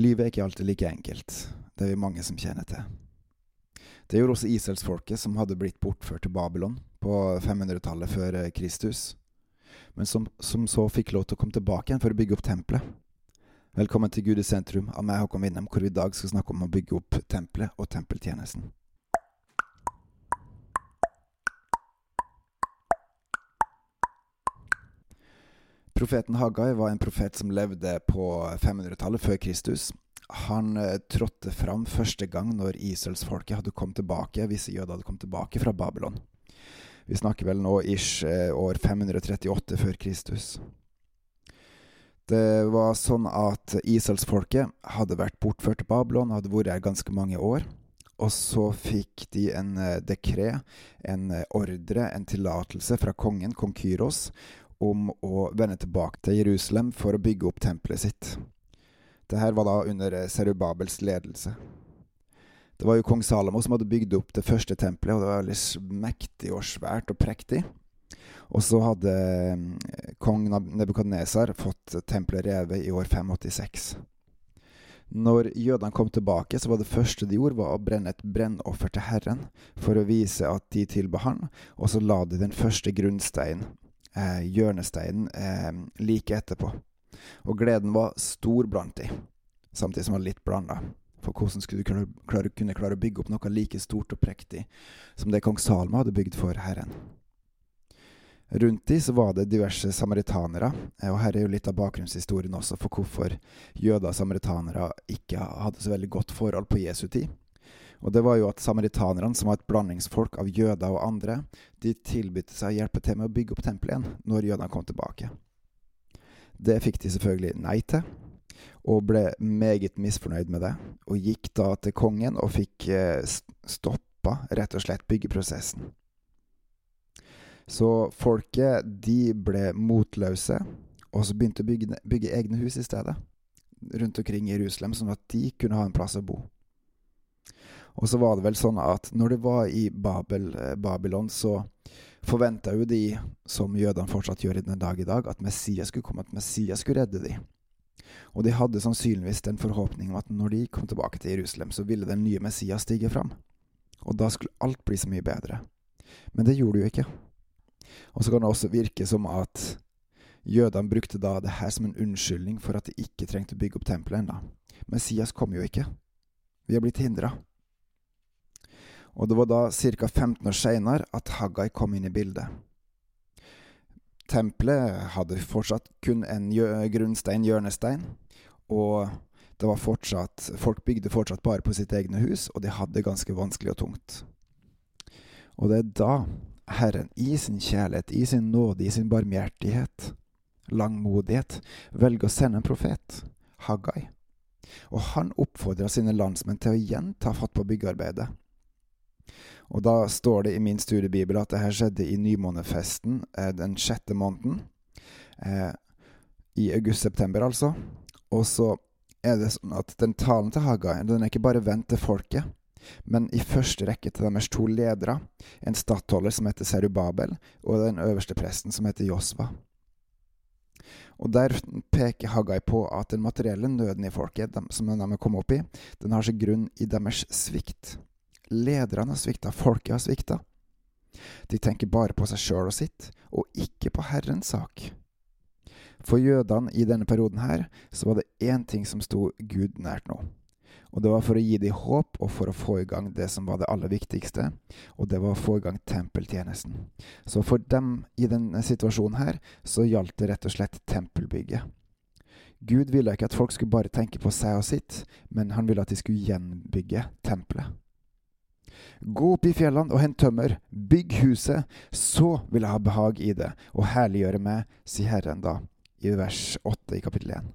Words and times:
Livet 0.00 0.24
er 0.24 0.30
ikke 0.30 0.44
alltid 0.44 0.66
like 0.66 0.88
enkelt. 0.88 1.32
Det 1.76 1.84
er 1.84 1.92
vi 1.92 2.00
mange 2.00 2.22
som 2.24 2.38
kjenner 2.40 2.64
til. 2.64 2.80
Det 4.08 4.18
gjorde 4.18 4.32
også 4.32 4.48
Israelsfolket, 4.48 5.20
som 5.20 5.36
hadde 5.36 5.58
blitt 5.60 5.76
bortført 5.80 6.24
til 6.24 6.32
Babylon 6.32 6.78
på 7.04 7.12
500-tallet 7.44 8.08
før 8.08 8.38
eh, 8.40 8.48
Kristus, 8.54 9.16
men 9.94 10.08
som, 10.08 10.24
som, 10.40 10.64
så 10.66 10.86
fikk 10.88 11.12
lov 11.12 11.26
til 11.28 11.36
å 11.36 11.42
komme 11.42 11.54
tilbake 11.54 11.92
igjen 11.92 12.00
for 12.02 12.14
å 12.14 12.18
bygge 12.18 12.36
opp 12.36 12.46
tempelet. 12.46 12.96
Velkommen 13.76 14.10
til 14.10 14.24
Gud 14.30 14.40
i 14.40 14.46
sentrum 14.46 14.88
av 14.96 15.04
meg, 15.04 15.20
Håkon 15.20 15.44
Winnem, 15.44 15.68
hvor 15.70 15.84
vi 15.84 15.92
i 15.92 15.98
dag 16.00 16.16
skal 16.16 16.32
snakke 16.32 16.56
om 16.56 16.64
å 16.64 16.72
bygge 16.72 16.96
opp 16.96 17.20
tempelet 17.30 17.76
og 17.76 17.90
tempeltjenesten. 17.92 18.70
Profeten 26.00 26.34
Haggai 26.34 26.72
var 26.72 26.90
en 26.90 26.98
profet 26.98 27.36
som 27.36 27.50
levde 27.50 27.98
på 28.08 28.48
500-tallet 28.62 29.20
før 29.20 29.36
Kristus. 29.36 29.90
Han 30.28 30.76
eh, 30.76 30.96
trådte 31.12 31.50
fram 31.52 31.82
første 31.84 32.24
gang 32.26 32.54
når 32.56 32.78
israelsfolket 32.80 33.58
hadde 33.58 33.74
kommet 33.76 33.98
tilbake, 34.00 34.46
visse 34.48 34.72
jøder 34.72 34.94
hadde 34.94 35.04
kommet 35.04 35.20
tilbake 35.26 35.60
fra 35.60 35.74
Babylon. 35.76 36.16
Vi 37.04 37.18
snakker 37.20 37.50
vel 37.50 37.60
nå 37.60 37.74
ish 37.84 38.24
eh, 38.24 38.48
år 38.48 38.80
538 38.80 39.76
før 39.82 39.98
Kristus. 40.00 40.46
Det 42.32 42.64
var 42.72 42.96
sånn 42.96 43.28
at 43.28 43.76
israelsfolket 43.84 44.72
hadde 44.96 45.20
vært 45.20 45.36
bortført 45.36 45.82
til 45.82 45.90
Babylon, 45.90 46.32
hadde 46.32 46.48
vært 46.48 46.72
her 46.72 46.80
ganske 46.88 47.12
mange 47.12 47.36
år. 47.36 47.68
Og 48.16 48.32
så 48.32 48.70
fikk 48.72 49.28
de 49.36 49.50
en 49.52 49.76
eh, 49.76 50.00
dekret, 50.00 50.64
en 51.04 51.28
ordre, 51.52 52.08
en 52.08 52.24
tillatelse 52.24 52.96
fra 53.04 53.12
kongen, 53.12 53.52
kong 53.52 53.76
Kyros, 53.76 54.30
om 54.80 55.10
å 55.22 55.50
vende 55.56 55.76
tilbake 55.80 56.22
til 56.24 56.40
Jerusalem 56.40 56.90
for 56.96 57.16
å 57.16 57.22
bygge 57.22 57.48
opp 57.50 57.60
tempelet 57.60 58.06
sitt. 58.06 58.32
Dette 59.30 59.52
var 59.54 59.68
da 59.68 59.76
under 59.90 60.16
Serubabels 60.32 61.00
ledelse. 61.04 61.52
Det 62.80 62.86
var 62.88 62.96
jo 62.96 63.04
kong 63.04 63.20
Salomo 63.22 63.60
som 63.62 63.74
hadde 63.76 63.88
bygd 63.90 64.14
opp 64.16 64.32
det 64.32 64.42
første 64.46 64.74
tempelet, 64.74 65.18
og 65.18 65.20
det 65.20 65.28
var 65.28 65.42
veldig 65.42 65.98
mektig 66.00 66.52
og 66.56 66.64
svært 66.64 67.12
og 67.12 67.18
prektig. 67.20 67.60
Og 68.50 68.64
så 68.64 68.80
hadde 68.82 69.12
eh, 69.12 70.14
kong 70.18 70.48
Nebukadnesar 70.48 71.52
fått 71.58 71.98
tempelet 72.08 72.48
revet 72.48 72.86
i 72.86 72.90
år 72.90 73.04
586. 73.04 73.92
Når 75.10 75.50
jødene 75.58 75.92
kom 75.92 76.08
tilbake, 76.08 76.58
så 76.58 76.70
var 76.70 76.80
det 76.80 76.88
første 76.88 77.26
de 77.26 77.36
gjorde, 77.36 77.58
var 77.58 77.74
å 77.74 77.82
brenne 77.82 78.14
et 78.14 78.22
brennoffer 78.22 78.92
til 78.94 79.04
Herren, 79.10 79.44
for 79.76 79.98
å 79.98 80.06
vise 80.06 80.46
at 80.46 80.64
de 80.70 80.84
tilba 80.86 81.20
Han, 81.26 81.48
og 81.76 81.90
så 81.90 82.00
la 82.00 82.22
de 82.24 82.38
den 82.38 82.54
første 82.54 82.94
grunnsteinen, 82.94 83.66
eh, 84.16 84.40
hjørnesteinen, 84.46 85.28
eh, 85.34 85.72
like 86.04 86.36
etterpå. 86.36 86.72
Og 87.42 87.58
gleden 87.58 87.92
var 87.92 88.14
stor 88.16 88.66
blant 88.66 88.96
de, 88.96 89.10
samtidig 89.72 90.04
som 90.04 90.16
var 90.16 90.24
litt 90.24 90.44
blanda. 90.44 90.80
For 91.20 91.36
hvordan 91.36 91.60
skulle 91.60 91.82
du 91.82 91.92
kunne 91.92 92.06
klare, 92.26 92.48
kunne 92.48 92.74
klare 92.74 92.96
å 92.96 93.00
bygge 93.00 93.20
opp 93.20 93.32
noe 93.32 93.52
like 93.52 93.78
stort 93.80 94.12
og 94.14 94.20
prektig 94.20 94.64
som 95.14 95.30
det 95.30 95.42
kong 95.44 95.58
Salma 95.60 96.00
hadde 96.00 96.16
bygd 96.16 96.38
for 96.38 96.56
Herren? 96.56 96.94
Rundt 98.50 98.86
de 98.86 98.96
så 99.00 99.12
var 99.14 99.34
det 99.34 99.44
diverse 99.46 99.92
samaritanere, 99.94 100.72
og 101.06 101.18
her 101.22 101.36
er 101.36 101.44
jo 101.44 101.50
litt 101.52 101.68
av 101.70 101.76
bakgrunnshistorien 101.78 102.56
også 102.58 102.74
for 102.82 102.90
hvorfor 102.90 103.36
jøder 103.78 104.08
og 104.10 104.16
samaritanere 104.16 104.88
ikke 105.06 105.38
hadde 105.38 105.84
så 105.84 105.92
veldig 105.92 106.08
godt 106.10 106.34
forhold 106.34 106.66
på 106.66 106.80
Jesu 106.82 107.06
tid. 107.06 107.28
Og 108.00 108.12
det 108.12 108.22
var 108.24 108.38
jo 108.40 108.48
at 108.48 108.62
samaritanerne, 108.64 109.34
som 109.36 109.50
var 109.50 109.58
et 109.58 109.68
blandingsfolk 109.68 110.38
av 110.40 110.48
jøder 110.48 110.88
og 110.88 111.02
andre, 111.04 111.42
de 111.84 111.92
tilbød 111.94 112.52
seg 112.54 112.72
å 112.72 112.78
hjelpe 112.78 113.02
til 113.04 113.20
med 113.20 113.28
å 113.28 113.34
bygge 113.36 113.56
opp 113.56 113.62
tempelet 113.64 113.92
igjen 113.92 114.08
når 114.24 114.48
jødene 114.48 114.72
kom 114.72 114.86
tilbake. 114.88 115.28
Det 116.60 116.80
fikk 116.84 117.00
de 117.02 117.12
selvfølgelig 117.12 117.60
nei 117.60 117.78
til, 117.88 118.04
og 118.88 119.06
ble 119.08 119.26
meget 119.38 120.00
misfornøyd 120.00 120.50
med 120.52 120.64
det, 120.64 120.74
og 121.08 121.28
gikk 121.28 121.52
da 121.56 121.72
til 121.76 121.96
kongen 121.96 122.36
og 122.40 122.52
fikk 122.56 122.88
eh, 122.92 123.24
stoppa 123.68 124.40
rett 124.56 124.76
og 124.76 124.84
slett 124.84 125.06
byggeprosessen. 125.08 125.90
Så 127.70 127.88
folket, 128.18 128.86
de 129.04 129.32
ble 129.36 129.70
motløse, 129.76 130.56
og 131.14 131.26
så 131.26 131.36
begynte 131.36 131.62
å 131.62 131.68
bygge, 131.68 132.00
bygge 132.08 132.32
egne 132.34 132.58
hus 132.64 132.80
i 132.80 132.86
stedet. 132.86 133.14
Rundt 134.00 134.18
omkring 134.20 134.48
i 134.48 134.56
Jerusalem, 134.56 134.96
sånn 134.96 135.12
at 135.14 135.20
de 135.30 135.52
kunne 135.54 135.78
ha 135.78 135.84
en 135.86 135.94
plass 135.94 136.16
å 136.18 136.24
bo. 136.24 136.40
Og 137.94 138.08
så 138.08 138.18
var 138.20 138.36
det 138.36 138.46
vel 138.46 138.58
sånn 138.58 138.78
at 138.82 139.10
når 139.16 139.34
det 139.34 139.40
var 139.44 139.66
i 139.66 139.88
Babel, 139.90 140.50
eh, 140.54 140.76
Babylon, 140.76 141.28
så 141.28 141.60
forventa 142.26 142.74
jo 142.76 142.84
de, 142.84 143.18
som 143.48 143.76
jødene 143.76 144.10
fortsatt 144.10 144.44
gjør 144.44 144.60
i 144.60 144.66
den 144.66 144.78
dag 144.78 145.00
i 145.00 145.08
dag, 145.08 145.26
at 145.26 145.40
Messias 145.40 145.88
skulle 145.88 146.06
komme, 146.06 146.24
at 146.26 146.32
Messias 146.36 146.84
skulle 146.84 147.02
redde 147.02 147.22
dem. 147.24 147.46
Og 148.34 148.44
de 148.46 148.54
hadde 148.54 148.82
sannsynligvis 148.82 149.42
den 149.46 149.58
forhåpning 149.58 150.10
om 150.10 150.18
at 150.20 150.30
når 150.30 150.54
de 150.54 150.66
kom 150.70 150.86
tilbake 150.86 151.18
til 151.18 151.34
Jerusalem, 151.34 151.70
så 151.70 151.84
ville 151.86 152.06
den 152.06 152.22
nye 152.24 152.42
Messias 152.42 152.86
stige 152.86 153.10
fram. 153.10 153.32
Og 154.06 154.16
da 154.16 154.30
skulle 154.30 154.54
alt 154.60 154.84
bli 154.84 154.96
så 154.96 155.10
mye 155.10 155.24
bedre. 155.24 155.60
Men 156.32 156.46
det 156.46 156.56
gjorde 156.58 156.78
det 156.78 156.84
jo 156.84 156.92
ikke. 156.92 157.06
Og 158.14 158.24
så 158.24 158.30
kan 158.30 158.42
det 158.42 158.50
også 158.50 158.70
virke 158.72 159.06
som 159.06 159.26
at 159.26 159.78
jødene 160.46 160.90
brukte 160.90 161.18
da 161.18 161.38
det 161.40 161.58
her 161.60 161.70
som 161.70 161.86
en 161.86 161.96
unnskyldning 161.96 162.60
for 162.62 162.78
at 162.78 162.88
de 162.88 162.96
ikke 163.02 163.28
trengte 163.28 163.56
å 163.56 163.60
bygge 163.60 163.80
opp 163.80 163.86
tempelet 163.86 164.24
ennå. 164.24 164.38
Messias 164.90 165.32
kom 165.32 165.54
jo 165.54 165.62
ikke. 165.62 165.84
Vi 166.66 166.74
har 166.74 166.82
blitt 166.82 167.02
hindra. 167.02 167.34
Og 169.14 169.28
det 169.28 169.36
var 169.38 169.48
da 169.50 169.60
ca. 169.70 170.08
15 170.08 170.46
år 170.46 170.56
seinere 170.56 171.08
at 171.16 171.32
Haggai 171.40 171.68
kom 171.68 171.94
inn 171.94 172.06
i 172.08 172.12
bildet. 172.14 172.46
Tempelet 174.30 175.16
hadde 175.16 175.40
fortsatt 175.42 175.88
kun 176.04 176.22
en 176.22 176.50
grunnstein, 176.92 177.44
hjørnestein, 177.44 178.04
og 178.70 179.10
det 179.60 179.66
var 179.66 179.80
fortsatt 179.80 180.52
Folk 180.56 180.84
bygde 180.86 181.10
fortsatt 181.10 181.42
bare 181.42 181.64
på 181.66 181.74
sitt 181.74 181.92
egne 181.92 182.22
hus, 182.22 182.46
og 182.54 182.62
de 182.62 182.70
hadde 182.70 182.94
det 182.94 183.04
ganske 183.04 183.34
vanskelig 183.34 183.74
og 183.74 183.80
tungt. 183.82 184.20
Og 185.58 185.68
det 185.72 185.80
er 185.80 185.90
da 185.98 186.14
Herren 186.70 187.10
i 187.18 187.34
sin 187.36 187.58
kjærlighet, 187.60 188.12
i 188.14 188.24
sin 188.24 188.52
nåde, 188.52 188.86
i 188.86 188.94
sin 188.94 189.10
barmhjertighet, 189.10 190.12
langmodighet, 190.70 191.58
velger 191.92 192.30
å 192.30 192.32
sende 192.32 192.60
en 192.60 192.66
profet, 192.66 193.24
Haggai. 193.66 194.06
Og 194.94 195.02
han 195.12 195.34
oppfordrer 195.36 195.90
sine 195.90 196.14
landsmenn 196.14 196.60
til 196.62 196.72
å 196.72 196.78
igjen 196.78 197.12
ta 197.20 197.34
fatt 197.36 197.52
på 197.52 197.66
byggearbeidet. 197.66 198.30
Og 199.70 199.84
da 199.86 199.94
står 200.10 200.48
det 200.48 200.56
i 200.56 200.62
min 200.62 200.78
studiebibel 200.82 201.38
at 201.38 201.52
det 201.52 201.62
her 201.62 201.74
skjedde 201.74 202.06
i 202.06 202.18
nymånefesten 202.18 203.22
eh, 203.38 203.52
den 203.54 203.76
sjette 203.78 204.16
måneden. 204.18 204.62
Eh, 205.46 205.72
I 206.58 206.72
august-september, 206.74 207.46
altså. 207.46 207.74
Og 208.34 208.46
så 208.46 208.74
er 209.22 209.38
det 209.40 209.52
sånn 209.54 209.74
at 209.76 209.94
den 210.00 210.14
talen 210.18 210.50
til 210.52 210.64
Haggai 210.64 211.00
den 211.06 211.22
er 211.22 211.30
ikke 211.30 211.44
bare 211.44 211.62
vendt 211.64 211.90
til 211.92 212.00
folket, 212.00 212.46
men 213.04 213.28
i 213.36 213.42
første 213.44 213.86
rekke 213.88 214.10
til 214.10 214.26
deres 214.26 214.48
to 214.52 214.66
ledere, 214.66 215.18
en 215.60 215.76
stattholder 215.76 216.32
som 216.34 216.48
heter 216.48 216.68
Serubabel, 216.68 217.36
og 217.64 217.84
den 217.84 218.00
øverste 218.02 218.36
presten 218.38 218.72
som 218.72 218.88
heter 218.88 219.06
Josva. 219.08 219.50
Og 221.20 221.32
Der 221.32 221.52
peker 221.92 222.32
Haggai 222.32 222.60
på 222.64 222.86
at 222.88 223.10
den 223.12 223.20
materielle 223.20 223.68
nøden 223.68 224.04
i 224.04 224.10
folket, 224.10 224.56
som 224.70 224.86
de 224.88 224.96
er 224.96 225.20
kommet 225.20 225.44
opp 225.44 225.52
i, 225.52 225.60
den 226.00 226.12
har 226.16 226.24
sin 226.24 226.38
grunn 226.40 226.68
i 226.80 226.88
deres 226.88 227.26
svikt. 227.28 227.98
Lederne 228.50 229.14
har 229.14 229.20
svikta, 229.20 229.52
folket 229.52 229.94
har 229.94 230.02
svikta. 230.02 230.40
De 231.46 231.58
tenker 231.58 231.90
bare 231.90 232.14
på 232.14 232.26
seg 232.26 232.38
sjøl 232.38 232.70
og 232.70 232.74
sitt, 232.74 233.10
og 233.30 233.46
ikke 233.54 233.92
på 233.94 234.04
Herrens 234.10 234.50
sak. 234.54 234.90
For 236.06 236.18
jødene 236.18 236.72
i 236.72 236.86
denne 236.88 237.06
perioden 237.06 237.42
her, 237.42 237.68
så 237.92 238.08
var 238.08 238.20
det 238.20 238.28
én 238.40 238.64
ting 238.66 238.86
som 238.86 239.02
sto 239.04 239.30
Gud 239.38 239.78
nært 239.78 240.08
nå. 240.08 240.22
Og 240.90 241.02
det 241.02 241.10
var 241.12 241.22
for 241.22 241.38
å 241.38 241.42
gi 241.42 241.58
dem 241.62 241.76
håp, 241.76 242.16
og 242.18 242.30
for 242.34 242.50
å 242.50 242.56
få 242.56 242.80
i 242.80 242.86
gang 242.88 243.12
det 243.14 243.28
som 243.30 243.46
var 243.46 243.60
det 243.60 243.68
aller 243.70 243.92
viktigste, 243.92 244.48
og 244.98 245.10
det 245.10 245.20
var 245.22 245.36
å 245.36 245.38
få 245.38 245.58
i 245.58 245.64
gang 245.66 245.78
tempeltjenesten. 245.86 246.88
Så 247.26 247.44
for 247.46 247.62
dem 247.62 248.00
i 248.18 248.26
denne 248.30 248.62
situasjonen 248.66 249.20
her, 249.20 249.38
så 249.62 249.86
gjaldt 249.86 250.16
det 250.18 250.32
rett 250.32 250.48
og 250.48 250.56
slett 250.56 250.80
tempelbygget. 250.90 251.68
Gud 252.60 252.90
ville 252.92 253.14
ikke 253.14 253.30
at 253.30 253.36
folk 253.36 253.54
skulle 253.54 253.72
bare 253.72 253.92
tenke 253.92 254.18
på 254.20 254.32
seg 254.34 254.58
og 254.58 254.66
sitt, 254.66 255.04
men 255.30 255.54
han 255.54 255.68
ville 255.68 255.80
at 255.80 255.92
de 255.92 255.96
skulle 255.96 256.26
gjenbygge 256.26 257.06
tempelet. 257.24 257.70
Gå 259.00 259.32
opp 259.34 259.46
i 259.48 259.54
fjellene 259.56 259.94
og 259.94 260.02
hent 260.02 260.18
tømmer, 260.20 260.58
bygg 260.70 261.16
huset, 261.22 261.64
så 261.92 262.40
vil 262.50 262.66
jeg 262.66 262.74
ha 262.74 262.82
behag 262.82 263.20
i 263.24 263.32
det, 263.36 263.50
og 263.72 263.88
herliggjøre 263.94 264.42
meg, 264.42 264.68
sier 264.84 265.14
Herren 265.14 265.42
da, 265.44 265.58
i 266.00 266.12
vers 266.16 266.58
8 266.64 266.98
i 266.98 267.02
kapittel 267.04 267.34
1. 267.38 267.50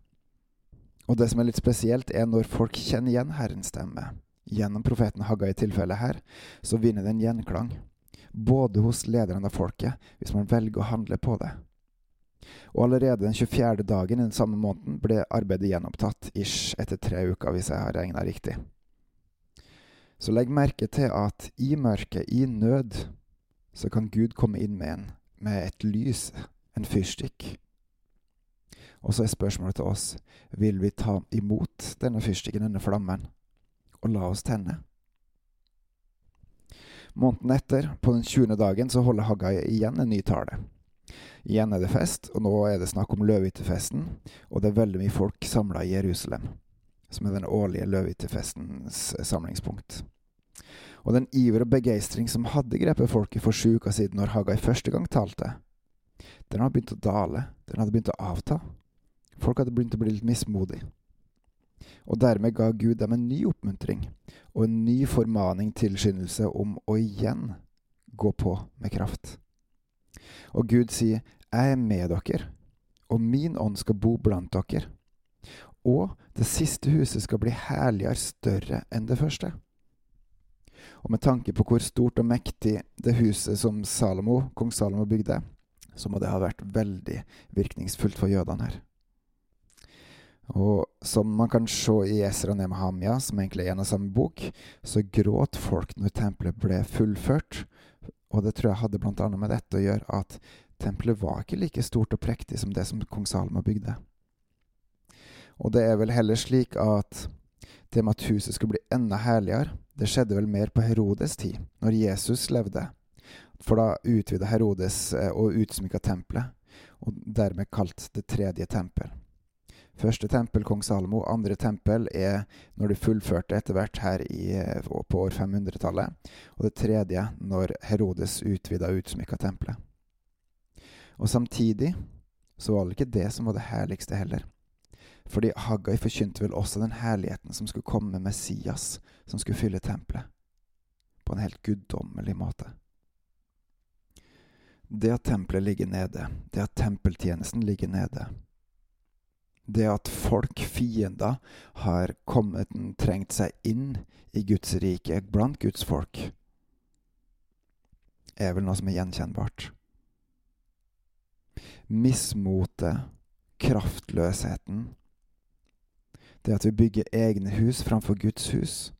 Og 1.05 1.17
det 1.19 1.29
som 1.29 1.41
er 1.41 1.49
litt 1.49 1.61
spesielt, 1.61 2.11
er 2.11 2.25
når 2.29 2.49
folk 2.49 2.77
kjenner 2.77 3.13
igjen 3.13 3.35
Herrens 3.37 3.69
stemme. 3.69 4.09
Gjennom 4.45 4.83
profeten 4.85 5.25
Hagga 5.25 5.49
i 5.49 5.57
tilfellet 5.57 6.01
her, 6.01 6.21
så 6.65 6.77
vinner 6.81 7.05
det 7.05 7.13
en 7.13 7.21
gjenklang. 7.21 7.71
Både 8.31 8.81
hos 8.85 9.05
lederen 9.07 9.45
av 9.45 9.53
folket, 9.53 10.01
hvis 10.19 10.33
man 10.35 10.49
velger 10.49 10.81
å 10.81 10.89
handle 10.89 11.17
på 11.21 11.37
det. 11.41 11.53
Og 12.75 12.83
allerede 12.85 13.25
den 13.25 13.33
24. 13.33 13.85
dagen 13.87 14.19
i 14.19 14.25
den 14.25 14.35
samme 14.35 14.57
måneden 14.57 14.99
ble 15.01 15.23
arbeidet 15.33 15.71
gjenopptatt, 15.71 16.31
ish 16.33 16.75
etter 16.81 16.99
tre 17.01 17.23
uker, 17.31 17.53
hvis 17.55 17.71
jeg 17.71 17.81
har 17.81 17.95
regna 17.95 18.25
riktig. 18.25 18.57
Så 20.25 20.33
legg 20.33 20.49
merke 20.49 20.87
til 20.89 21.11
at 21.13 21.51
i 21.61 21.75
mørket, 21.77 22.23
i 22.33 22.47
nød, 22.49 22.95
så 23.77 23.89
kan 23.93 24.07
Gud 24.09 24.33
komme 24.33 24.57
inn 24.57 24.73
med 24.79 24.89
en, 24.89 25.03
med 25.37 25.67
et 25.67 25.83
lys, 25.85 26.31
en 26.73 26.85
fyrstikk. 26.85 27.59
Og 29.05 29.13
så 29.13 29.23
er 29.23 29.29
spørsmålet 29.29 29.77
til 29.77 29.85
oss 29.85 30.05
vil 30.57 30.79
vi 30.81 30.89
ta 30.89 31.19
imot 31.29 31.91
denne 32.01 32.23
fyrstikken, 32.25 32.65
denne 32.65 32.81
flammen, 32.81 33.27
og 34.01 34.15
la 34.15 34.23
oss 34.31 34.41
tenne. 34.41 34.79
Måneden 37.13 37.53
etter, 37.53 37.91
på 38.01 38.15
den 38.17 38.23
20. 38.23 38.57
dagen, 38.57 38.89
så 38.89 39.05
holder 39.05 39.29
Haggai 39.29 39.59
igjen 39.61 40.01
en 40.01 40.09
ny 40.09 40.23
tale. 40.25 40.57
Igjen 41.43 41.77
er 41.77 41.85
det 41.85 41.93
fest, 41.93 42.31
og 42.33 42.47
nå 42.47 42.55
er 42.71 42.81
det 42.81 42.89
snakk 42.89 43.13
om 43.13 43.27
løvhyttefesten, 43.29 44.09
og 44.49 44.65
det 44.65 44.73
er 44.73 44.81
veldig 44.81 45.05
mye 45.05 45.13
folk 45.13 45.45
samla 45.45 45.85
i 45.85 45.93
Jerusalem, 45.93 46.49
som 47.13 47.29
er 47.29 47.37
den 47.37 47.45
årlige 47.45 47.85
løvhyttefestens 47.93 49.11
samlingspunkt. 49.21 50.01
Og 51.05 51.13
den 51.13 51.27
iver 51.33 51.65
og 51.65 51.69
begeistring 51.69 52.29
som 52.31 52.47
hadde 52.49 52.79
grepet 52.81 53.11
folket 53.11 53.43
for 53.43 53.55
sju 53.55 53.77
uker 53.77 53.93
siden 53.93 54.19
når 54.19 54.33
Haggai 54.33 54.57
første 54.57 54.91
gang 54.93 55.05
talte, 55.11 55.55
den 56.51 56.61
hadde 56.61 56.73
begynt 56.73 56.95
å 56.95 57.01
dale, 57.01 57.47
den 57.69 57.81
hadde 57.81 57.93
begynt 57.93 58.13
å 58.13 58.19
avta. 58.31 58.59
Folk 59.41 59.59
hadde 59.59 59.73
begynt 59.75 59.95
å 59.97 60.01
bli 60.01 60.13
litt 60.15 60.25
mismodige. 60.25 60.87
Og 62.05 62.19
dermed 62.21 62.55
ga 62.55 62.69
Gud 62.71 63.01
dem 63.01 63.13
en 63.13 63.27
ny 63.27 63.43
oppmuntring 63.49 64.05
og 64.53 64.65
en 64.65 64.77
ny 64.85 65.03
formaning 65.09 65.73
tilskyndelse 65.75 66.47
om 66.47 66.77
å 66.87 66.95
igjen 66.97 67.51
gå 68.15 68.31
på 68.31 68.55
med 68.79 68.93
kraft. 68.93 69.37
Og 70.55 70.67
Gud 70.67 70.91
sier, 70.91 71.21
'Jeg 71.51 71.71
er 71.71 71.75
med 71.75 72.09
dere, 72.09 72.49
og 73.09 73.21
min 73.21 73.57
ånd 73.57 73.77
skal 73.77 73.95
bo 73.95 74.17
blant 74.17 74.51
dere.' 74.51 74.87
Og 75.85 76.17
det 76.37 76.45
siste 76.45 76.89
huset 76.89 77.21
skal 77.21 77.37
bli 77.37 77.51
herligere 77.51 78.15
større 78.15 78.83
enn 78.91 79.05
det 79.05 79.17
første. 79.17 79.53
Og 81.05 81.11
med 81.13 81.21
tanke 81.21 81.53
på 81.53 81.61
hvor 81.69 81.83
stort 81.85 82.17
og 82.17 82.25
mektig 82.25 82.79
det 82.97 83.13
huset 83.19 83.59
som 83.61 83.83
Salomo, 83.85 84.47
kong 84.57 84.71
Salomo 84.73 85.05
bygde, 85.05 85.37
så 85.93 86.09
må 86.09 86.17
det 86.17 86.31
ha 86.31 86.39
vært 86.41 86.63
veldig 86.65 87.19
virkningsfullt 87.53 88.17
for 88.17 88.31
jødene 88.31 88.65
her. 88.65 88.79
Og 90.57 90.85
som 91.05 91.29
man 91.29 91.49
kan 91.49 91.69
se 91.69 91.93
i 92.09 92.23
Esra 92.25 92.55
Nemahamia, 92.57 93.19
som 93.21 93.37
egentlig 93.39 93.67
er 93.67 93.75
en 93.75 93.83
av 93.85 93.89
samme 93.89 94.09
bok, 94.13 94.47
så 94.81 95.05
gråt 95.05 95.61
folk 95.61 95.93
når 95.97 96.13
tempelet 96.17 96.57
ble 96.61 96.81
fullført. 96.89 97.63
Og 98.33 98.41
det 98.45 98.55
tror 98.57 98.71
jeg 98.71 98.81
hadde 98.81 99.01
annet 99.05 99.39
med 99.39 99.53
dette 99.53 99.77
å 99.77 99.85
gjøre 99.85 100.09
at 100.09 100.39
tempelet 100.81 101.21
var 101.21 101.45
ikke 101.45 101.61
like 101.61 101.85
stort 101.85 102.17
og 102.17 102.21
prektig 102.21 102.57
som 102.61 102.73
det 102.73 102.85
som 102.89 103.05
kong 103.05 103.29
Salomo 103.29 103.61
bygde. 103.61 103.93
Og 105.61 105.71
det 105.77 105.85
er 105.85 106.01
vel 106.01 106.17
heller 106.17 106.35
slik 106.35 106.73
at 106.81 107.27
det 107.89 108.03
med 108.03 108.17
at 108.17 108.27
huset 108.29 108.55
skulle 108.55 108.75
bli 108.75 108.83
enda 108.95 109.19
herligere, 109.21 109.75
det 109.95 110.09
skjedde 110.11 110.35
vel 110.35 110.47
mer 110.47 110.71
på 110.75 110.83
Herodes 110.83 111.37
tid, 111.39 111.57
når 111.79 111.95
Jesus 111.95 112.49
levde. 112.51 112.87
For 113.63 113.79
da 113.79 113.95
utvida 114.03 114.49
Herodes 114.49 115.13
eh, 115.13 115.31
og 115.31 115.55
utsmykka 115.55 116.01
tempelet, 116.03 116.51
og 117.05 117.15
dermed 117.25 117.69
kalt 117.71 118.09
det 118.13 118.25
tredje 118.27 118.65
tempel. 118.65 119.13
Første 119.95 120.27
tempel, 120.27 120.65
kong 120.67 120.81
Salomo. 120.83 121.21
Andre 121.23 121.55
tempel 121.55 122.09
er 122.11 122.43
når 122.75 122.91
du 122.91 122.99
fullførte 122.99 123.55
etter 123.55 123.77
hvert 123.77 124.01
her 124.03 124.23
i, 124.27 124.51
eh, 124.59 124.81
på 124.83 125.21
år 125.23 125.31
500-tallet. 125.37 126.31
Og 126.57 126.67
det 126.67 126.73
tredje 126.75 127.23
når 127.39 127.77
Herodes 127.87 128.41
utvida 128.43 128.91
og 128.91 128.99
utsmykka 128.99 129.39
tempelet. 129.39 129.79
Og 131.15 131.31
samtidig 131.31 131.93
så 132.59 132.75
var 132.75 132.85
det 132.85 132.97
ikke 132.97 133.13
det 133.13 133.29
som 133.31 133.47
var 133.47 133.55
det 133.55 133.69
herligste 133.69 134.19
heller. 134.19 134.43
Fordi 135.25 135.51
Haggai 135.57 135.97
forkynte 135.97 136.43
vel 136.43 136.53
også 136.53 136.79
den 136.79 136.91
herligheten 136.91 137.53
som 137.53 137.67
skulle 137.67 137.83
komme 137.87 138.11
med 138.11 138.21
Messias, 138.21 139.01
som 139.25 139.39
skulle 139.39 139.57
fylle 139.57 139.79
tempelet. 139.79 140.23
På 141.23 141.33
en 141.33 141.41
helt 141.41 141.61
guddommelig 141.61 142.35
måte. 142.35 142.69
Det 144.87 145.11
at 145.11 145.23
tempelet 145.23 145.63
ligger 145.63 145.87
nede, 145.87 146.27
det 146.53 146.61
at 146.61 146.75
tempeltjenesten 146.75 147.65
ligger 147.65 147.87
nede, 147.87 148.27
det 149.65 149.87
at 149.89 150.07
folk, 150.07 150.59
fiender, 150.59 151.35
har 151.73 152.13
kommet 152.25 152.69
og 152.69 152.91
trengt 153.01 153.33
seg 153.33 153.53
inn 153.65 153.97
i 154.37 154.43
Guds 154.45 154.75
rike, 154.81 155.21
blant 155.21 155.57
Guds 155.59 155.85
folk, 155.87 156.19
er 158.35 158.53
vel 158.53 158.67
noe 158.67 158.77
som 158.77 158.91
er 158.91 158.99
gjenkjennbart. 158.99 159.71
Mismotet, 161.87 163.07
kraftløsheten, 163.61 164.91
det 166.45 166.53
at 166.55 166.65
vi 166.65 166.71
bygger 166.71 167.09
egne 167.13 167.49
hus 167.57 167.83
framfor 167.83 168.17
Guds 168.21 168.51
hus, 168.53 168.93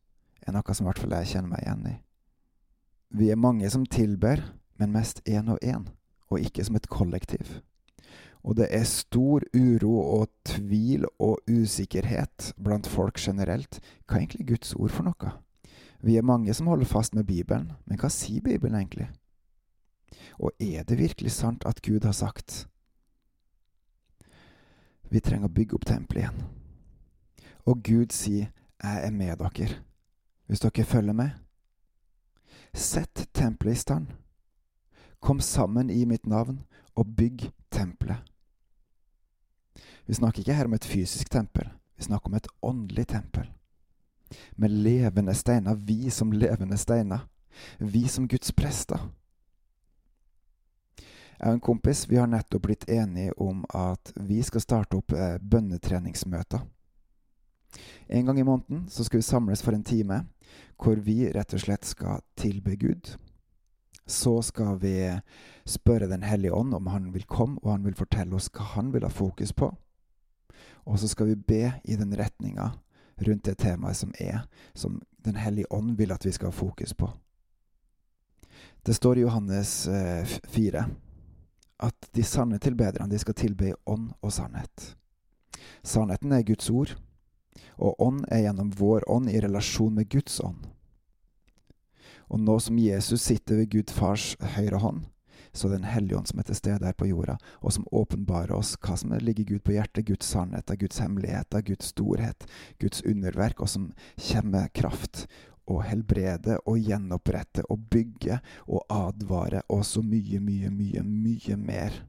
er 0.46 0.54
noe 0.54 0.74
som 0.74 0.86
i 0.86 0.88
hvert 0.90 1.00
fall 1.02 1.14
jeg 1.18 1.32
kjenner 1.34 1.52
meg 1.52 1.62
igjen 1.64 1.86
i. 1.90 1.94
Vi 3.16 3.30
er 3.30 3.38
mange 3.38 3.70
som 3.70 3.86
tilber, 3.86 4.42
men 4.78 4.92
mest 4.92 5.22
én 5.28 5.48
og 5.52 5.62
én, 5.62 5.86
og 6.30 6.42
ikke 6.42 6.64
som 6.66 6.76
et 6.76 6.88
kollektiv. 6.90 7.60
Og 8.46 8.56
det 8.58 8.68
er 8.70 8.84
stor 8.86 9.42
uro 9.54 9.94
og 10.20 10.28
tvil 10.46 11.06
og 11.18 11.40
usikkerhet 11.50 12.52
blant 12.62 12.86
folk 12.86 13.18
generelt. 13.18 13.80
Hva 14.06 14.18
er 14.18 14.26
egentlig 14.26 14.46
Guds 14.52 14.74
ord 14.74 14.94
for 14.94 15.08
noe? 15.08 15.32
Vi 16.02 16.16
er 16.16 16.26
mange 16.26 16.54
som 16.54 16.68
holder 16.70 16.86
fast 16.86 17.14
med 17.14 17.26
Bibelen, 17.26 17.72
men 17.86 17.98
hva 17.98 18.10
sier 18.12 18.44
Bibelen 18.44 18.78
egentlig? 18.78 19.08
Og 20.38 20.52
er 20.60 20.84
det 20.84 20.98
virkelig 20.98 21.32
sant 21.34 21.66
at 21.66 21.82
Gud 21.82 22.04
har 22.04 22.14
sagt 22.14 22.66
vi 25.10 25.20
trenger 25.22 25.46
å 25.46 25.54
bygge 25.54 25.78
opp 25.78 25.84
tempelet 25.86 26.24
igjen? 26.24 26.55
Og 27.66 27.82
Gud 27.82 28.12
sier 28.12 28.46
'Jeg 28.82 29.06
er 29.06 29.10
med 29.10 29.36
dere', 29.36 29.82
hvis 30.46 30.60
dere 30.60 30.84
følger 30.84 31.12
med. 31.12 31.30
Sett 32.74 33.28
tempelet 33.34 33.72
i 33.72 33.78
stand. 33.78 34.06
Kom 35.20 35.40
sammen 35.40 35.90
i 35.90 36.04
mitt 36.04 36.26
navn 36.26 36.64
og 36.94 37.16
bygg 37.16 37.52
tempelet. 37.70 38.16
Vi 40.06 40.14
snakker 40.14 40.38
ikke 40.38 40.54
her 40.54 40.64
om 40.64 40.74
et 40.74 40.84
fysisk 40.84 41.30
tempel. 41.30 41.68
Vi 41.96 42.02
snakker 42.02 42.26
om 42.26 42.34
et 42.34 42.48
åndelig 42.62 43.06
tempel. 43.06 43.52
Med 44.56 44.68
levende 44.68 45.34
steiner, 45.34 45.74
vi 45.74 46.10
som 46.10 46.32
levende 46.32 46.76
steiner. 46.76 47.28
Vi 47.78 48.08
som 48.08 48.28
Guds 48.28 48.52
prester. 48.52 49.10
Jeg 51.38 51.48
og 51.48 51.54
en 51.54 51.60
kompis 51.60 52.10
vi 52.10 52.16
har 52.16 52.26
nettopp 52.26 52.62
blitt 52.62 52.88
enige 52.88 53.32
om 53.40 53.64
at 53.74 54.12
vi 54.16 54.42
skal 54.42 54.60
starte 54.60 54.96
opp 54.96 55.12
eh, 55.12 55.36
bønnetreningsmøter. 55.38 56.60
En 58.06 58.26
gang 58.26 58.40
i 58.40 58.46
måneden 58.46 58.88
så 58.88 59.04
skal 59.04 59.18
vi 59.18 59.22
samles 59.22 59.62
for 59.62 59.72
en 59.72 59.84
time 59.84 60.24
hvor 60.76 61.00
vi 61.02 61.32
rett 61.32 61.54
og 61.56 61.62
slett 61.62 61.84
skal 61.84 62.22
tilbe 62.36 62.76
Gud. 62.76 63.16
Så 64.06 64.42
skal 64.42 64.78
vi 64.80 64.96
spørre 65.66 66.06
Den 66.06 66.22
hellige 66.22 66.54
ånd 66.54 66.74
om 66.74 66.86
han 66.86 67.12
vil 67.14 67.24
komme, 67.24 67.58
og 67.62 67.72
han 67.72 67.84
vil 67.84 67.94
fortelle 67.94 68.36
oss 68.36 68.50
hva 68.54 68.64
han 68.76 68.92
vil 68.94 69.02
ha 69.02 69.10
fokus 69.10 69.52
på. 69.52 69.72
Og 70.86 70.98
så 70.98 71.08
skal 71.08 71.26
vi 71.26 71.34
be 71.34 71.72
i 71.84 71.96
den 71.96 72.14
retninga 72.14 72.70
rundt 73.16 73.44
det 73.44 73.58
temaet 73.58 73.96
som 73.96 74.12
er, 74.20 74.46
som 74.74 75.02
Den 75.24 75.36
hellige 75.36 75.72
ånd 75.72 75.96
vil 75.98 76.12
at 76.12 76.24
vi 76.26 76.30
skal 76.30 76.46
ha 76.46 76.54
fokus 76.54 76.94
på. 76.94 77.10
Det 78.86 78.94
står 78.94 79.18
i 79.18 79.20
Johannes 79.20 79.88
eh, 79.88 80.26
4 80.46 80.84
at 81.82 82.08
de 82.14 82.22
sanne 82.22 82.58
tilbederne 82.58 83.10
de 83.10 83.18
skal 83.18 83.34
tilbe 83.34 83.68
i 83.68 83.74
ånd 83.86 84.12
og 84.22 84.32
sannhet. 84.32 84.96
Sannheten 85.82 86.32
er 86.32 86.42
Guds 86.46 86.70
ord, 86.70 86.94
og 87.76 88.00
ånd 88.02 88.24
er 88.30 88.46
gjennom 88.46 88.72
vår 88.76 89.06
ånd 89.10 89.30
i 89.30 89.40
relasjon 89.40 89.94
med 89.94 90.10
Guds 90.12 90.40
ånd. 90.40 90.66
Og 92.26 92.40
nå 92.42 92.58
som 92.60 92.78
Jesus 92.78 93.22
sitter 93.22 93.62
ved 93.62 93.70
Gud 93.70 93.92
fars 93.94 94.34
høyre 94.56 94.80
hånd, 94.82 95.04
så 95.56 95.68
det 95.68 95.76
er 95.76 95.78
Den 95.78 95.88
hellige 95.88 96.18
ånd 96.18 96.28
som 96.28 96.40
er 96.40 96.48
til 96.48 96.58
stede 96.58 96.84
her 96.84 96.96
på 96.96 97.08
jorda, 97.08 97.38
og 97.62 97.72
som 97.72 97.86
åpenbarer 97.92 98.52
oss 98.52 98.74
hva 98.76 98.96
som 98.98 99.14
ligger 99.14 99.44
Gud 99.44 99.62
på 99.64 99.76
hjertet, 99.76 100.06
Guds 100.06 100.26
sannheter, 100.26 100.76
Guds 100.76 100.98
hemmeligheter, 101.00 101.62
Guds 101.62 101.92
storhet, 101.94 102.46
Guds 102.80 103.02
underverk, 103.06 103.60
og 103.60 103.68
som 103.68 103.92
kommer 104.16 104.50
med 104.50 104.72
kraft 104.76 105.26
og 105.66 105.82
helbrede 105.86 106.58
og 106.66 106.78
gjenopprette 106.78 107.64
og 107.70 107.88
bygge 107.90 108.38
og 108.66 108.84
advare 108.92 109.64
og 109.72 109.84
så 109.86 110.02
mye, 110.02 110.40
mye, 110.40 110.70
mye, 110.70 111.02
mye 111.02 111.56
mer. 111.56 112.02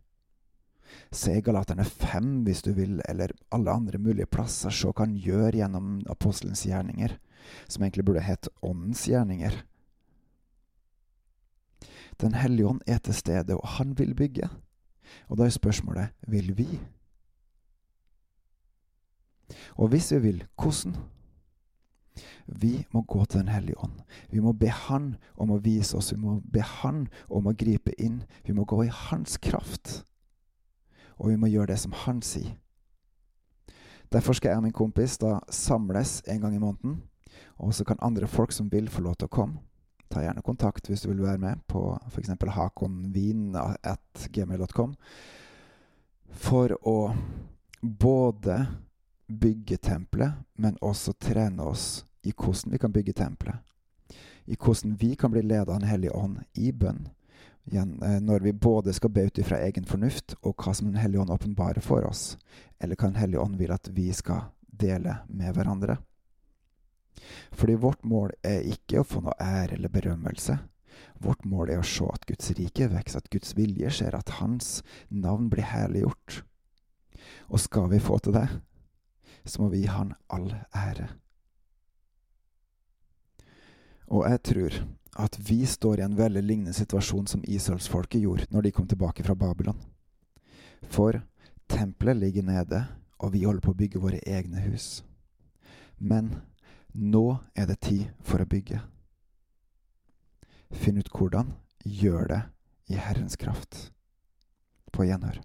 Se 1.11 1.35
Galaterne 1.41 1.85
5 1.85 2.43
hvis 2.47 2.63
du 2.65 2.71
vil, 2.77 3.01
eller 3.09 3.33
alle 3.51 3.71
andre 3.71 3.99
mulige 4.01 4.29
plasser, 4.29 4.73
så 4.73 4.91
kan 4.95 5.15
gjøre 5.15 5.57
gjennom 5.59 6.01
apostelens 6.09 6.65
gjerninger, 6.67 7.17
som 7.67 7.83
egentlig 7.83 8.05
burde 8.05 8.25
hett 8.25 8.49
åndens 8.61 9.05
gjerninger. 9.07 9.63
Den 12.21 12.33
hellige 12.33 12.67
ånd 12.67 12.81
er 12.87 12.97
til 12.97 13.13
stede, 13.13 13.57
og 13.57 13.67
han 13.77 13.93
vil 13.97 14.15
bygge. 14.17 14.49
Og 15.29 15.37
da 15.37 15.45
er 15.45 15.53
spørsmålet 15.53 16.15
vil 16.27 16.57
vi? 16.57 16.67
Og 19.77 19.87
hvis 19.87 20.11
vi 20.11 20.19
vil, 20.19 20.43
hvordan? 20.55 20.97
Vi 22.47 22.85
må 22.93 23.01
gå 23.01 23.25
til 23.25 23.39
Den 23.39 23.47
hellige 23.47 23.77
ånd. 23.83 23.99
Vi 24.31 24.39
må 24.39 24.51
be 24.51 24.69
Han 24.69 25.15
om 25.37 25.51
å 25.51 25.59
vise 25.61 25.97
oss. 25.97 26.13
Vi 26.13 26.19
må 26.19 26.39
be 26.41 26.61
Han 26.61 27.07
om 27.29 27.47
å 27.47 27.53
gripe 27.53 27.93
inn. 28.01 28.23
Vi 28.45 28.53
må 28.53 28.65
gå 28.65 28.83
i 28.85 28.91
Hans 28.91 29.37
kraft. 29.37 30.03
Og 31.17 31.29
vi 31.29 31.35
må 31.35 31.47
gjøre 31.47 31.73
det 31.73 31.79
som 31.79 31.93
Han 32.05 32.21
sier. 32.21 32.55
Derfor 34.11 34.33
skal 34.33 34.49
jeg 34.49 34.57
og 34.57 34.63
min 34.63 34.75
kompis 34.75 35.17
da 35.19 35.39
samles 35.51 36.21
en 36.27 36.41
gang 36.41 36.55
i 36.55 36.63
måneden. 36.63 37.01
Og 37.57 37.73
så 37.73 37.83
kan 37.83 37.97
andre 38.01 38.27
folk 38.27 38.51
som 38.51 38.71
vil, 38.71 38.89
få 38.89 39.01
lov 39.01 39.15
til 39.15 39.27
å 39.27 39.33
komme 39.33 39.59
ta 40.09 40.21
gjerne 40.23 40.41
kontakt 40.41 40.89
hvis 40.89 41.01
du 41.03 41.09
vil 41.11 41.23
være 41.25 41.37
med 41.41 41.55
på 41.67 41.99
f.eks. 42.07 42.29
hakonvin.gmail.com 42.55 44.95
for 46.37 46.87
å 46.87 47.13
både 47.81 48.67
bygge 49.27 49.77
tempelet, 49.83 50.31
men 50.55 50.77
også 50.81 51.13
trene 51.19 51.63
oss 51.67 52.05
i 52.23 52.31
hvordan 52.35 52.71
vi 52.73 52.77
kan 52.79 52.93
bygge 52.93 53.13
tempelet. 53.13 53.55
I 54.47 54.55
hvordan 54.55 54.97
vi 54.99 55.15
kan 55.19 55.31
bli 55.31 55.41
ledet 55.41 55.67
av 55.67 55.79
Den 55.79 55.89
hellige 55.89 56.15
ånd 56.15 56.39
i 56.53 56.71
bønn. 56.71 57.07
Eh, 57.71 58.19
når 58.21 58.39
vi 58.39 58.53
både 58.53 58.93
skal 58.93 59.11
be 59.11 59.25
ut 59.27 59.37
ifra 59.37 59.59
egen 59.65 59.85
fornuft 59.85 60.37
og 60.41 60.55
hva 60.55 60.73
som 60.73 60.87
Den 60.87 61.01
hellige 61.01 61.21
ånd 61.21 61.33
åpenbarer 61.33 61.83
for 61.83 62.05
oss, 62.07 62.37
eller 62.79 62.95
hva 62.95 63.09
Den 63.11 63.19
hellige 63.19 63.41
ånd 63.41 63.57
vil 63.57 63.71
at 63.71 63.89
vi 63.91 64.11
skal 64.13 64.53
dele 64.61 65.17
med 65.27 65.55
hverandre. 65.55 65.97
Fordi 67.51 67.75
vårt 67.75 68.03
mål 68.03 68.31
er 68.43 68.67
ikke 68.71 69.01
å 69.01 69.07
få 69.07 69.21
noe 69.25 69.35
ære 69.41 69.75
eller 69.75 69.91
berømmelse. 69.91 70.57
Vårt 71.19 71.45
mål 71.45 71.73
er 71.73 71.81
å 71.81 71.85
se 71.85 72.05
at 72.13 72.25
Guds 72.29 72.51
rike 72.57 72.87
vokser, 72.89 73.17
at 73.17 73.29
Guds 73.33 73.55
vilje 73.57 73.89
skjer, 73.89 74.15
at 74.15 74.37
Hans 74.39 74.83
navn 75.09 75.49
blir 75.49 75.65
herliggjort. 75.65 76.43
Og 77.49 77.59
skal 77.59 77.89
vi 77.91 77.99
få 77.99 78.19
til 78.21 78.37
det, 78.37 78.47
så 79.45 79.61
må 79.61 79.71
vi 79.73 79.83
gi 79.83 79.91
Han 79.91 80.13
all 80.29 80.53
ære. 80.75 81.09
Og 84.07 84.23
jeg 84.29 84.43
tror 84.43 84.77
at 85.17 85.37
vi 85.49 85.65
står 85.65 85.99
i 85.99 86.05
en 86.05 86.17
veldig 86.17 86.43
lignende 86.43 86.75
situasjon 86.77 87.27
som 87.27 87.43
israelsfolket 87.47 88.21
gjorde 88.21 88.47
når 88.53 88.67
de 88.67 88.71
kom 88.75 88.87
tilbake 88.87 89.25
fra 89.25 89.35
Babylon. 89.35 89.79
For 90.87 91.19
tempelet 91.67 92.21
ligger 92.21 92.45
nede, 92.47 92.85
og 93.17 93.33
vi 93.33 93.43
holder 93.43 93.65
på 93.65 93.73
å 93.73 93.79
bygge 93.79 94.01
våre 94.01 94.21
egne 94.25 94.61
hus. 94.67 95.01
Men 95.97 96.35
nå 96.93 97.39
er 97.57 97.67
det 97.67 97.81
tid 97.81 98.05
for 98.23 98.43
å 98.43 98.49
bygge. 98.49 98.79
Finn 100.71 101.01
ut 101.01 101.11
hvordan. 101.11 101.55
Gjør 101.87 102.25
det 102.27 102.41
i 102.91 102.97
Herrens 102.99 103.37
kraft. 103.39 103.91
På 104.91 105.05
gjenhør. 105.07 105.39